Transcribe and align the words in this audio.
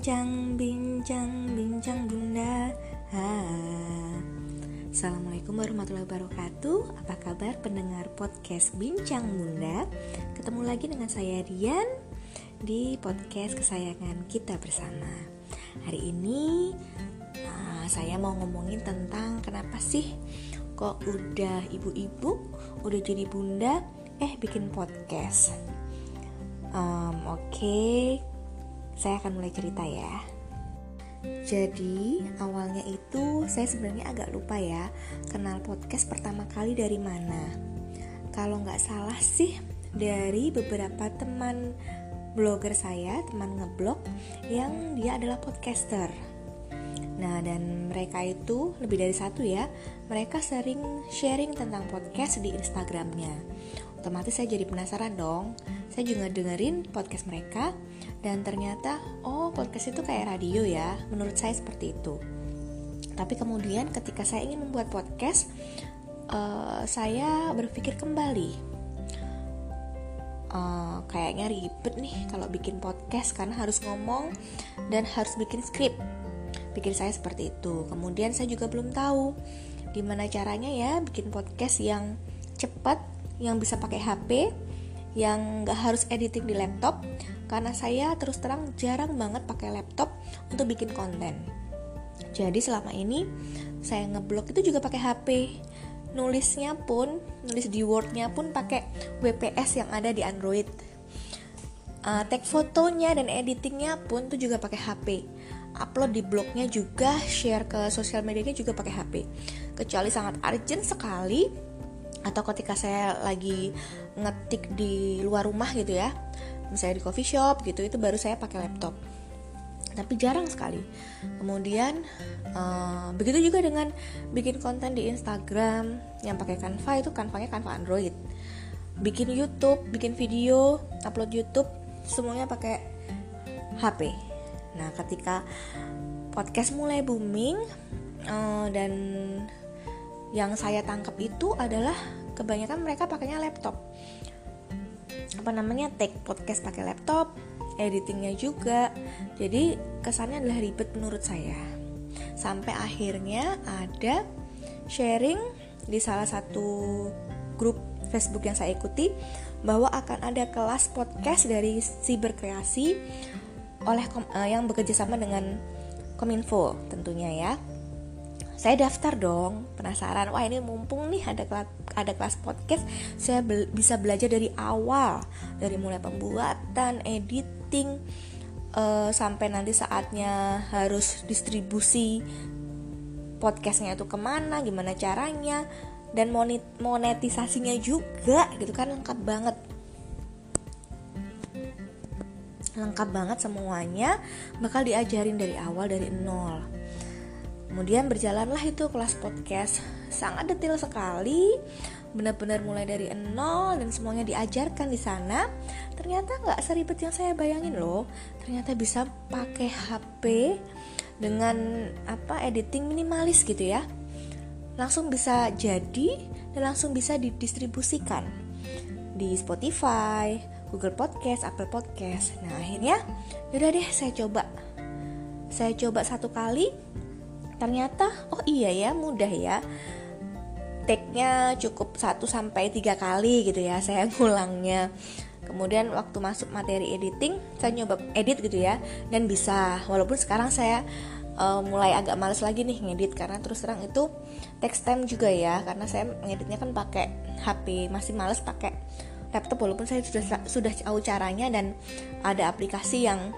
Bincang, 0.00 0.56
bincang, 0.56 1.32
bincang 1.52 2.08
bunda. 2.08 2.72
Ha. 3.12 3.32
Assalamualaikum 4.88 5.52
warahmatullahi 5.52 6.08
wabarakatuh. 6.08 7.04
Apa 7.04 7.20
kabar 7.20 7.60
pendengar 7.60 8.08
podcast 8.16 8.72
Bincang 8.80 9.28
Bunda? 9.28 9.84
Ketemu 10.32 10.64
lagi 10.64 10.88
dengan 10.88 11.04
saya 11.12 11.44
Dian 11.44 11.84
Di 12.64 12.96
podcast 12.96 13.60
kesayangan 13.60 14.24
kita 14.24 14.56
bersama. 14.56 15.12
Hari 15.84 16.00
ini 16.08 16.72
uh, 17.44 17.84
Saya 17.84 18.16
mau 18.16 18.32
ngomongin 18.40 18.80
tentang 18.80 19.44
Kenapa 19.44 19.76
sih 19.76 20.16
Kok 20.80 21.04
udah 21.04 21.68
ibu-ibu 21.76 22.40
Udah 22.88 23.00
jadi 23.04 23.28
bunda 23.28 23.84
Eh 24.16 24.32
bikin 24.40 24.72
podcast. 24.72 25.52
Um, 26.72 27.20
Oke. 27.28 27.52
okay 27.52 28.29
saya 28.96 29.18
akan 29.22 29.38
mulai 29.38 29.52
cerita 29.52 29.82
ya. 29.84 30.40
Jadi 31.44 32.24
awalnya 32.40 32.80
itu 32.88 33.44
saya 33.44 33.68
sebenarnya 33.68 34.08
agak 34.08 34.32
lupa 34.32 34.56
ya 34.56 34.88
kenal 35.28 35.60
podcast 35.60 36.08
pertama 36.08 36.48
kali 36.48 36.72
dari 36.72 36.96
mana. 36.96 37.52
Kalau 38.32 38.62
nggak 38.64 38.80
salah 38.80 39.18
sih 39.20 39.60
dari 39.92 40.48
beberapa 40.48 41.12
teman 41.12 41.76
blogger 42.38 42.72
saya, 42.72 43.20
teman 43.26 43.58
ngeblog 43.58 43.98
yang 44.48 44.96
dia 44.96 45.18
adalah 45.18 45.36
podcaster. 45.42 46.08
Nah 47.20 47.44
dan 47.44 47.92
mereka 47.92 48.24
itu 48.24 48.72
lebih 48.80 48.96
dari 48.96 49.12
satu 49.12 49.44
ya, 49.44 49.68
mereka 50.08 50.40
sering 50.40 51.04
sharing 51.12 51.52
tentang 51.52 51.84
podcast 51.92 52.40
di 52.40 52.50
Instagramnya. 52.56 53.36
Otomatis 54.00 54.40
saya 54.40 54.48
jadi 54.48 54.64
penasaran 54.64 55.20
dong. 55.20 55.52
Saya 55.92 56.08
juga 56.08 56.32
dengerin 56.32 56.88
podcast 56.88 57.28
mereka 57.28 57.76
dan 58.20 58.44
ternyata 58.44 59.00
oh 59.24 59.52
podcast 59.52 59.92
itu 59.92 60.00
kayak 60.04 60.36
radio 60.36 60.64
ya 60.64 60.96
menurut 61.08 61.36
saya 61.36 61.56
seperti 61.56 61.96
itu 61.96 62.20
tapi 63.16 63.36
kemudian 63.36 63.88
ketika 63.92 64.24
saya 64.24 64.48
ingin 64.48 64.64
membuat 64.68 64.88
podcast 64.88 65.48
uh, 66.32 66.84
saya 66.84 67.52
berpikir 67.56 67.96
kembali 67.96 68.56
uh, 70.52 71.04
kayaknya 71.08 71.52
ribet 71.52 71.94
nih 72.00 72.16
kalau 72.28 72.48
bikin 72.48 72.80
podcast 72.80 73.36
karena 73.36 73.56
harus 73.56 73.80
ngomong 73.84 74.32
dan 74.92 75.04
harus 75.04 75.36
bikin 75.36 75.60
skrip 75.64 75.92
pikir 76.72 76.94
saya 76.96 77.10
seperti 77.10 77.50
itu 77.54 77.86
kemudian 77.90 78.34
saya 78.34 78.46
juga 78.50 78.66
belum 78.70 78.94
tahu 78.94 79.34
gimana 79.90 80.30
caranya 80.30 80.70
ya 80.70 81.02
bikin 81.02 81.34
podcast 81.34 81.82
yang 81.82 82.14
cepat 82.54 83.02
yang 83.40 83.58
bisa 83.58 83.80
pakai 83.80 83.98
HP 83.98 84.52
yang 85.18 85.66
gak 85.66 85.78
harus 85.80 86.06
editing 86.12 86.46
di 86.46 86.54
laptop 86.54 87.02
karena 87.50 87.74
saya 87.74 88.14
terus 88.14 88.38
terang 88.38 88.70
jarang 88.78 89.18
banget 89.18 89.42
pakai 89.42 89.74
laptop 89.74 90.14
untuk 90.54 90.70
bikin 90.70 90.94
konten. 90.94 91.34
Jadi 92.30 92.62
selama 92.62 92.94
ini 92.94 93.26
saya 93.82 94.06
ngeblok 94.06 94.54
itu 94.54 94.70
juga 94.70 94.78
pakai 94.78 95.00
HP. 95.02 95.28
Nulisnya 96.14 96.74
pun, 96.74 97.18
nulis 97.46 97.66
di 97.70 97.82
Wordnya 97.82 98.30
pun 98.30 98.54
pakai 98.54 98.86
WPS 99.18 99.82
yang 99.82 99.90
ada 99.90 100.14
di 100.14 100.22
Android. 100.22 100.66
Uh, 102.00 102.24
tag 102.30 102.46
fotonya 102.46 103.12
dan 103.12 103.28
editingnya 103.28 103.98
pun 104.06 104.30
tuh 104.30 104.38
juga 104.38 104.62
pakai 104.62 104.78
HP. 104.78 105.06
Upload 105.78 106.10
di 106.10 106.22
blognya 106.26 106.66
juga, 106.66 107.14
share 107.22 107.68
ke 107.70 107.92
sosial 107.94 108.26
medianya 108.26 108.56
juga 108.56 108.74
pakai 108.74 108.92
HP. 108.92 109.14
Kecuali 109.78 110.10
sangat 110.10 110.42
urgent 110.42 110.82
sekali, 110.82 111.46
atau 112.20 112.42
ketika 112.52 112.76
saya 112.76 113.16
lagi 113.24 113.72
ngetik 114.18 114.76
di 114.76 115.24
luar 115.24 115.48
rumah 115.48 115.72
gitu 115.72 115.96
ya 115.96 116.12
misalnya 116.70 117.00
di 117.00 117.04
coffee 117.04 117.26
shop 117.26 117.66
gitu 117.66 117.82
itu 117.82 117.98
baru 117.98 118.16
saya 118.16 118.38
pakai 118.38 118.62
laptop. 118.62 118.94
Tapi 119.90 120.14
jarang 120.14 120.46
sekali. 120.46 120.78
Kemudian 121.42 122.06
uh, 122.54 123.10
begitu 123.18 123.50
juga 123.50 123.58
dengan 123.58 123.90
bikin 124.30 124.62
konten 124.62 124.94
di 124.94 125.10
Instagram 125.10 125.98
yang 126.22 126.38
pakai 126.38 126.62
Canva 126.62 127.02
itu 127.02 127.10
Canva-nya 127.10 127.50
Canva 127.50 127.74
Android. 127.74 128.14
Bikin 129.02 129.34
YouTube 129.34 129.82
bikin 129.90 130.14
video 130.14 130.78
upload 131.02 131.34
YouTube 131.34 131.66
semuanya 132.06 132.46
pakai 132.46 132.78
HP 133.82 134.29
nah 134.78 134.88
ketika 134.94 135.42
podcast 136.30 136.72
mulai 136.74 137.02
booming 137.02 137.58
uh, 138.26 138.66
dan 138.70 138.92
yang 140.30 140.54
saya 140.54 140.86
tangkap 140.86 141.18
itu 141.18 141.52
adalah 141.58 141.94
kebanyakan 142.38 142.80
mereka 142.86 143.10
pakainya 143.10 143.42
laptop. 143.42 143.76
Apa 145.36 145.50
namanya? 145.50 145.90
Take 145.98 146.22
podcast 146.22 146.62
pakai 146.62 146.86
laptop 146.86 147.34
editingnya 147.80 148.36
juga. 148.38 148.94
Jadi 149.40 149.74
kesannya 150.04 150.44
adalah 150.44 150.58
ribet 150.62 150.88
menurut 150.94 151.24
saya. 151.24 151.58
Sampai 152.38 152.72
akhirnya 152.76 153.58
ada 153.66 154.22
sharing 154.86 155.38
di 155.88 155.98
salah 155.98 156.28
satu 156.28 157.08
grup 157.56 157.80
Facebook 158.10 158.46
yang 158.46 158.58
saya 158.58 158.74
ikuti 158.74 159.10
bahwa 159.60 159.92
akan 159.92 160.24
ada 160.24 160.48
kelas 160.50 160.90
podcast 160.90 161.46
dari 161.46 161.78
si 161.80 162.16
berkreasi 162.16 162.96
oleh 163.88 164.04
uh, 164.36 164.48
yang 164.48 164.68
bekerja 164.68 164.92
sama 164.92 165.16
dengan 165.16 165.56
Kominfo 166.20 166.76
tentunya 166.92 167.32
ya. 167.32 167.52
Saya 168.60 168.76
daftar 168.76 169.16
dong 169.16 169.64
penasaran. 169.80 170.28
Wah 170.36 170.44
ini 170.44 170.60
mumpung 170.60 171.08
nih 171.08 171.24
ada 171.24 171.48
kelas 171.48 171.68
ada 171.96 172.12
kelas 172.12 172.36
podcast 172.44 172.84
saya 173.16 173.40
be 173.40 173.64
bisa 173.72 173.96
belajar 173.96 174.28
dari 174.28 174.52
awal. 174.60 175.24
Dari 175.56 175.80
mulai 175.80 175.96
pembuatan 175.96 177.00
editing 177.08 177.96
uh, 178.76 179.08
sampai 179.08 179.48
nanti 179.48 179.72
saatnya 179.72 180.60
harus 180.68 181.24
distribusi 181.24 182.20
podcastnya 183.40 183.96
itu 183.96 184.04
ke 184.04 184.20
mana 184.20 184.60
gimana 184.60 184.92
caranya 184.92 185.64
dan 186.12 186.28
monetisasinya 186.82 187.72
juga 187.80 188.50
gitu 188.60 188.76
kan 188.76 188.92
lengkap 188.92 189.18
banget 189.24 189.56
lengkap 192.80 193.08
banget 193.12 193.38
semuanya 193.44 194.16
bakal 194.58 194.80
diajarin 194.82 195.36
dari 195.36 195.54
awal 195.60 195.86
dari 195.86 196.08
nol 196.08 196.80
Kemudian 197.70 198.10
berjalanlah 198.10 198.58
itu 198.66 198.90
kelas 198.90 199.14
podcast 199.22 199.78
sangat 200.10 200.50
detail 200.50 200.74
sekali, 200.74 201.54
benar-benar 202.10 202.66
mulai 202.66 202.82
dari 202.82 203.06
nol 203.14 203.78
dan 203.78 203.94
semuanya 203.94 204.26
diajarkan 204.26 204.90
di 204.90 204.98
sana. 204.98 205.46
Ternyata 205.94 206.42
nggak 206.42 206.58
seribet 206.66 206.98
yang 206.98 207.14
saya 207.14 207.30
bayangin 207.30 207.78
loh. 207.78 208.10
Ternyata 208.42 208.74
bisa 208.74 209.06
pakai 209.30 209.70
HP 209.70 210.24
dengan 211.22 211.86
apa 212.10 212.42
editing 212.42 212.90
minimalis 212.90 213.46
gitu 213.46 213.62
ya. 213.62 213.86
Langsung 214.74 215.06
bisa 215.06 215.54
jadi 215.54 216.26
dan 216.50 216.74
langsung 216.74 216.90
bisa 216.90 217.22
didistribusikan 217.22 218.26
di 219.14 219.38
Spotify, 219.38 220.42
Google 220.70 220.94
Podcast, 220.94 221.42
Apple 221.44 221.68
Podcast. 221.68 222.38
Nah 222.40 222.54
akhirnya 222.56 223.02
yaudah 223.50 223.70
deh 223.74 223.86
saya 223.90 224.14
coba. 224.14 224.46
Saya 225.50 225.74
coba 225.74 226.06
satu 226.06 226.30
kali 226.30 226.70
ternyata 227.60 228.08
oh 228.32 228.40
iya 228.48 228.72
ya 228.72 228.90
mudah 228.96 229.28
ya 229.28 229.60
take-nya 230.88 231.54
cukup 231.60 232.00
1 232.00 232.16
sampai 232.24 232.72
3 232.72 232.96
kali 232.96 233.44
gitu 233.44 233.60
ya 233.60 233.84
saya 233.84 234.08
ngulangnya 234.16 234.88
kemudian 235.44 235.92
waktu 235.92 236.18
masuk 236.18 236.48
materi 236.50 236.96
editing 236.96 237.36
saya 237.60 237.76
nyoba 237.76 238.00
edit 238.16 238.40
gitu 238.40 238.64
ya 238.64 238.80
dan 239.12 239.28
bisa 239.28 239.84
walaupun 239.90 240.16
sekarang 240.16 240.48
saya 240.48 240.86
uh, 241.36 241.60
mulai 241.60 241.92
agak 241.92 242.16
males 242.16 242.40
lagi 242.40 242.64
nih 242.64 242.80
ngedit 242.80 243.12
karena 243.12 243.42
terus 243.42 243.60
terang 243.60 243.82
itu 243.84 244.08
text 244.62 244.86
time 244.86 245.04
juga 245.04 245.28
ya 245.28 245.60
karena 245.66 245.84
saya 245.84 246.08
ngeditnya 246.24 246.56
kan 246.56 246.70
pakai 246.72 247.06
HP 247.44 247.90
masih 247.92 248.14
males 248.16 248.40
pakai 248.40 248.72
laptop 249.30 249.58
walaupun 249.62 249.86
saya 249.86 250.02
sudah 250.02 250.42
sudah 250.46 250.72
tahu 250.74 250.98
caranya 251.02 251.50
dan 251.50 251.74
ada 252.26 252.50
aplikasi 252.50 253.06
yang 253.06 253.32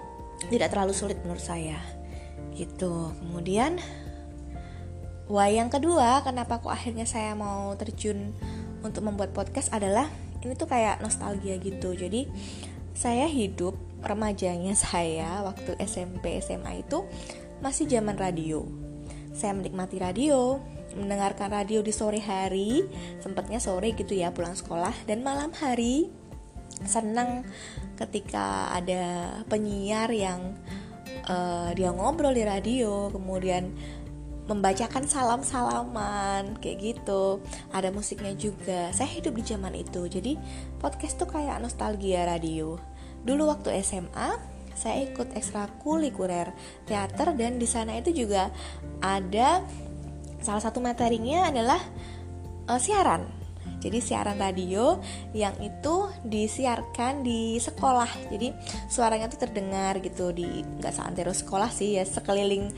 tidak 0.51 0.73
terlalu 0.75 0.97
sulit 0.97 1.21
menurut 1.23 1.43
saya 1.43 1.79
gitu 2.57 3.13
kemudian 3.23 3.81
Wah, 5.33 5.49
yang 5.49 5.73
kedua, 5.73 6.21
kenapa 6.27 6.61
kok 6.61 6.69
akhirnya 6.69 7.09
saya 7.09 7.33
mau 7.33 7.73
terjun 7.81 8.37
untuk 8.85 9.01
membuat 9.01 9.33
podcast 9.33 9.73
adalah 9.73 10.05
ini 10.45 10.53
tuh 10.53 10.69
kayak 10.69 11.01
nostalgia 11.01 11.57
gitu. 11.57 11.97
Jadi, 11.97 12.29
saya 12.93 13.25
hidup 13.31 13.73
remajanya 14.05 14.77
saya 14.91 15.41
waktu 15.41 15.79
SMP 15.81 16.37
SMA 16.43 16.85
itu 16.85 17.09
masih 17.65 17.89
zaman 17.89 18.21
radio. 18.21 18.67
Saya 19.33 19.57
menikmati 19.57 19.97
radio, 19.97 20.61
mendengarkan 20.97 21.53
radio 21.53 21.81
di 21.81 21.93
sore 21.95 22.21
hari, 22.21 22.85
sempatnya 23.21 23.59
sore 23.59 23.93
gitu 23.97 24.13
ya 24.17 24.31
pulang 24.31 24.57
sekolah 24.57 24.93
dan 25.09 25.25
malam 25.25 25.51
hari. 25.57 26.09
Senang 26.83 27.47
ketika 27.95 28.75
ada 28.75 29.39
penyiar 29.47 30.11
yang 30.11 30.57
uh, 31.29 31.71
dia 31.77 31.95
ngobrol 31.95 32.35
di 32.35 32.43
radio, 32.43 33.13
kemudian 33.13 33.71
membacakan 34.51 35.07
salam-salaman 35.07 36.59
kayak 36.59 36.79
gitu. 36.99 37.39
Ada 37.71 37.95
musiknya 37.95 38.35
juga. 38.35 38.91
Saya 38.91 39.09
hidup 39.09 39.39
di 39.39 39.45
zaman 39.47 39.75
itu. 39.79 40.03
Jadi 40.11 40.35
podcast 40.83 41.23
tuh 41.23 41.31
kayak 41.31 41.63
nostalgia 41.63 42.27
radio. 42.27 42.75
Dulu 43.23 43.47
waktu 43.47 43.79
SMA 43.87 44.53
saya 44.73 45.05
ikut 45.05 45.37
ekstrakurikuler 45.37 46.51
teater 46.89 47.37
dan 47.37 47.61
di 47.61 47.69
sana 47.69 48.01
itu 48.01 48.25
juga 48.25 48.49
ada 49.05 49.63
salah 50.43 50.63
satu 50.63 50.83
materinya 50.83 51.49
adalah 51.49 51.81
uh, 52.69 52.81
siaran. 52.81 53.25
Jadi 53.83 53.99
siaran 53.99 54.39
radio 54.39 54.99
yang 55.35 55.55
itu 55.59 56.07
disiarkan 56.23 57.27
di 57.27 57.59
sekolah. 57.59 58.31
Jadi 58.31 58.55
suaranya 58.87 59.27
tuh 59.27 59.43
terdengar 59.43 59.99
gitu 59.99 60.31
di 60.31 60.63
nggak 60.63 60.95
seantero 60.95 61.35
sekolah 61.35 61.71
sih 61.71 61.99
ya 61.99 62.07
sekeliling 62.07 62.71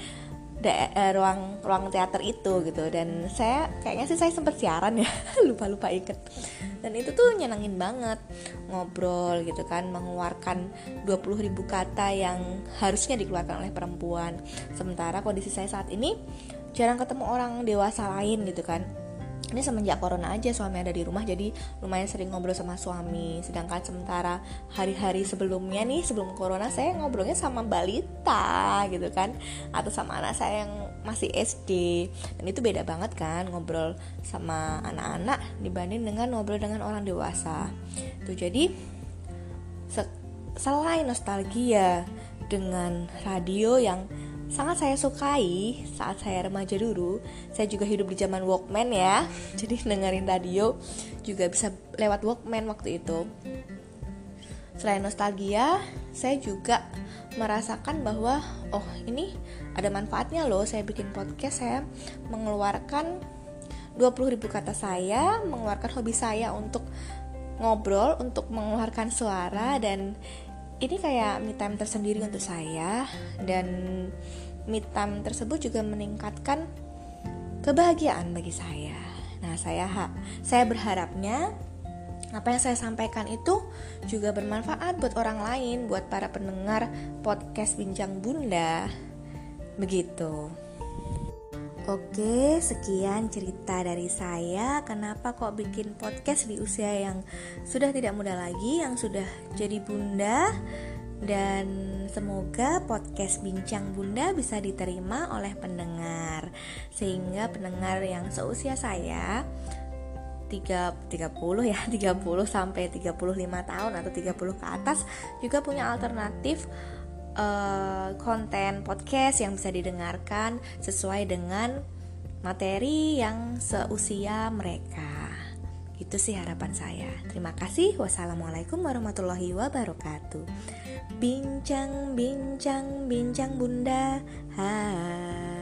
eh, 0.65 1.13
ruang 1.13 1.61
ruang 1.61 1.93
teater 1.93 2.25
itu 2.25 2.65
gitu. 2.65 2.89
Dan 2.89 3.29
saya 3.29 3.69
kayaknya 3.85 4.09
sih 4.09 4.17
saya 4.17 4.33
sempat 4.33 4.57
siaran 4.57 4.97
ya 4.97 5.09
lupa 5.49 5.69
lupa 5.69 5.93
iket 5.93 6.17
dan 6.85 6.93
itu 6.93 7.17
tuh 7.17 7.33
nyenengin 7.41 7.81
banget 7.81 8.21
ngobrol 8.69 9.41
gitu 9.41 9.65
kan 9.65 9.89
mengeluarkan 9.89 10.69
20 11.09 11.45
ribu 11.49 11.65
kata 11.65 12.13
yang 12.13 12.61
harusnya 12.77 13.17
dikeluarkan 13.17 13.65
oleh 13.65 13.73
perempuan. 13.73 14.37
Sementara 14.77 15.25
kondisi 15.25 15.49
saya 15.49 15.65
saat 15.65 15.89
ini 15.89 16.13
jarang 16.75 16.99
ketemu 16.99 17.25
orang 17.25 17.63
dewasa 17.63 18.11
lain 18.19 18.45
gitu 18.45 18.67
kan. 18.67 18.83
Ini 19.55 19.63
semenjak 19.63 20.03
corona 20.03 20.35
aja 20.35 20.51
suami 20.51 20.83
ada 20.83 20.91
di 20.91 21.07
rumah 21.07 21.23
jadi 21.23 21.55
lumayan 21.79 22.11
sering 22.11 22.35
ngobrol 22.35 22.59
sama 22.59 22.75
suami. 22.75 23.39
Sedangkan 23.47 23.87
sementara 23.87 24.43
hari-hari 24.75 25.23
sebelumnya 25.23 25.87
nih 25.87 26.03
sebelum 26.03 26.35
corona 26.35 26.75
saya 26.75 26.91
ngobrolnya 26.99 27.39
sama 27.39 27.63
balita 27.63 28.83
gitu 28.91 29.07
kan 29.15 29.31
atau 29.71 29.95
sama 29.95 30.19
anak 30.19 30.35
saya 30.35 30.67
yang 30.67 30.73
masih 31.07 31.31
SD 31.31 31.71
dan 32.41 32.45
itu 32.49 32.65
beda 32.65 32.83
banget 32.83 33.13
kan 33.15 33.47
ngobrol 33.47 33.95
sama 34.25 34.81
anak-anak 34.83 35.39
dibanding 35.63 36.03
dengan 36.03 36.35
ngobrol 36.35 36.59
dengan 36.59 36.83
orang 36.83 37.07
dewasa. 37.07 37.71
Tuh 38.27 38.35
jadi 38.35 38.75
selain 40.59 41.07
nostalgia 41.07 42.07
dengan 42.47 43.07
radio 43.23 43.79
yang 43.79 44.07
sangat 44.55 44.87
saya 44.87 44.95
sukai 44.95 45.83
saat 45.99 46.23
saya 46.23 46.47
remaja 46.47 46.79
dulu. 46.79 47.19
Saya 47.51 47.67
juga 47.67 47.83
hidup 47.83 48.07
di 48.07 48.17
zaman 48.23 48.47
Walkman 48.47 48.95
ya. 48.95 49.27
Jadi 49.61 49.83
dengerin 49.83 50.31
radio 50.31 50.79
juga 51.27 51.51
bisa 51.51 51.75
lewat 51.99 52.23
Walkman 52.23 52.71
waktu 52.71 53.03
itu. 53.03 53.27
Selain 54.79 55.03
nostalgia, 55.03 55.83
saya 56.15 56.39
juga 56.39 56.87
merasakan 57.35 58.07
bahwa 58.07 58.39
oh, 58.71 58.87
ini 59.11 59.35
ada 59.75 59.91
manfaatnya 59.91 60.47
loh 60.47 60.63
saya 60.63 60.87
bikin 60.87 61.11
podcast 61.11 61.59
saya 61.59 61.83
mengeluarkan 62.31 63.19
20.000 63.99 64.39
kata 64.39 64.75
saya, 64.75 65.43
mengeluarkan 65.47 65.91
hobi 65.99 66.15
saya 66.15 66.51
untuk 66.55 66.83
ngobrol, 67.63 68.19
untuk 68.19 68.51
mengeluarkan 68.51 69.15
suara 69.15 69.79
dan 69.79 70.19
ini 70.85 70.97
kayak 71.01 71.41
me 71.41 71.57
time 71.57 71.81
tersendiri 71.81 72.21
untuk 72.21 72.45
saya 72.45 73.09
dan 73.41 73.67
me 74.69 74.81
time 74.93 75.25
tersebut 75.25 75.69
juga 75.69 75.81
meningkatkan 75.81 76.69
kebahagiaan 77.65 78.37
bagi 78.37 78.53
saya. 78.53 78.97
Nah, 79.41 79.57
saya 79.57 79.89
saya 80.45 80.65
berharapnya 80.69 81.53
apa 82.35 82.51
yang 82.51 82.61
saya 82.61 82.77
sampaikan 82.77 83.31
itu 83.31 83.63
juga 84.11 84.35
bermanfaat 84.35 84.99
buat 85.01 85.15
orang 85.17 85.39
lain, 85.41 85.79
buat 85.87 86.11
para 86.11 86.29
pendengar 86.29 86.91
podcast 87.23 87.81
Bincang 87.81 88.21
Bunda. 88.21 88.91
Begitu. 89.79 90.64
Oke, 91.85 92.65
sekian 92.65 93.29
cerita 93.29 93.85
dari 93.85 94.09
saya. 94.09 94.81
Kenapa 94.89 95.37
kok 95.37 95.53
bikin 95.53 95.93
podcast 95.93 96.49
di 96.49 96.57
usia 96.57 96.89
yang 96.89 97.21
sudah 97.69 97.93
tidak 97.93 98.17
muda 98.17 98.33
lagi, 98.33 98.81
yang 98.81 98.97
sudah 98.97 99.29
jadi 99.53 99.85
bunda? 99.85 100.49
Dan 101.21 101.69
semoga 102.09 102.81
podcast 102.89 103.45
Bincang 103.45 103.93
Bunda 103.93 104.33
bisa 104.33 104.65
diterima 104.65 105.29
oleh 105.37 105.53
pendengar, 105.61 106.49
sehingga 106.89 107.53
pendengar 107.53 108.01
yang 108.01 108.33
seusia 108.33 108.81
saya 108.81 109.45
3, 110.49 111.13
30 111.13 111.69
ya 111.69 111.79
30 112.17 112.17
sampai 112.49 112.89
35 112.97 113.13
tahun 113.45 113.93
atau 113.93 114.09
30 114.09 114.33
ke 114.33 114.67
atas 114.67 115.05
juga 115.45 115.61
punya 115.61 115.93
alternatif 115.93 116.65
uh, 117.37 118.15
konten 118.19 118.83
podcast 118.83 119.43
yang 119.43 119.55
bisa 119.59 119.71
didengarkan 119.71 120.59
sesuai 120.83 121.29
dengan 121.29 121.83
materi 122.45 123.19
yang 123.19 123.59
seusia 123.59 124.51
mereka. 124.53 125.33
Itu 125.97 126.19
sih 126.19 126.35
harapan 126.35 126.75
saya. 126.75 127.11
Terima 127.31 127.55
kasih. 127.55 127.95
Wassalamualaikum 127.97 128.83
warahmatullahi 128.83 129.55
wabarakatuh. 129.55 130.45
Bincang, 131.23 132.19
bincang, 132.19 133.07
bincang 133.07 133.55
Bunda. 133.55 134.19
Hai. 134.59 135.54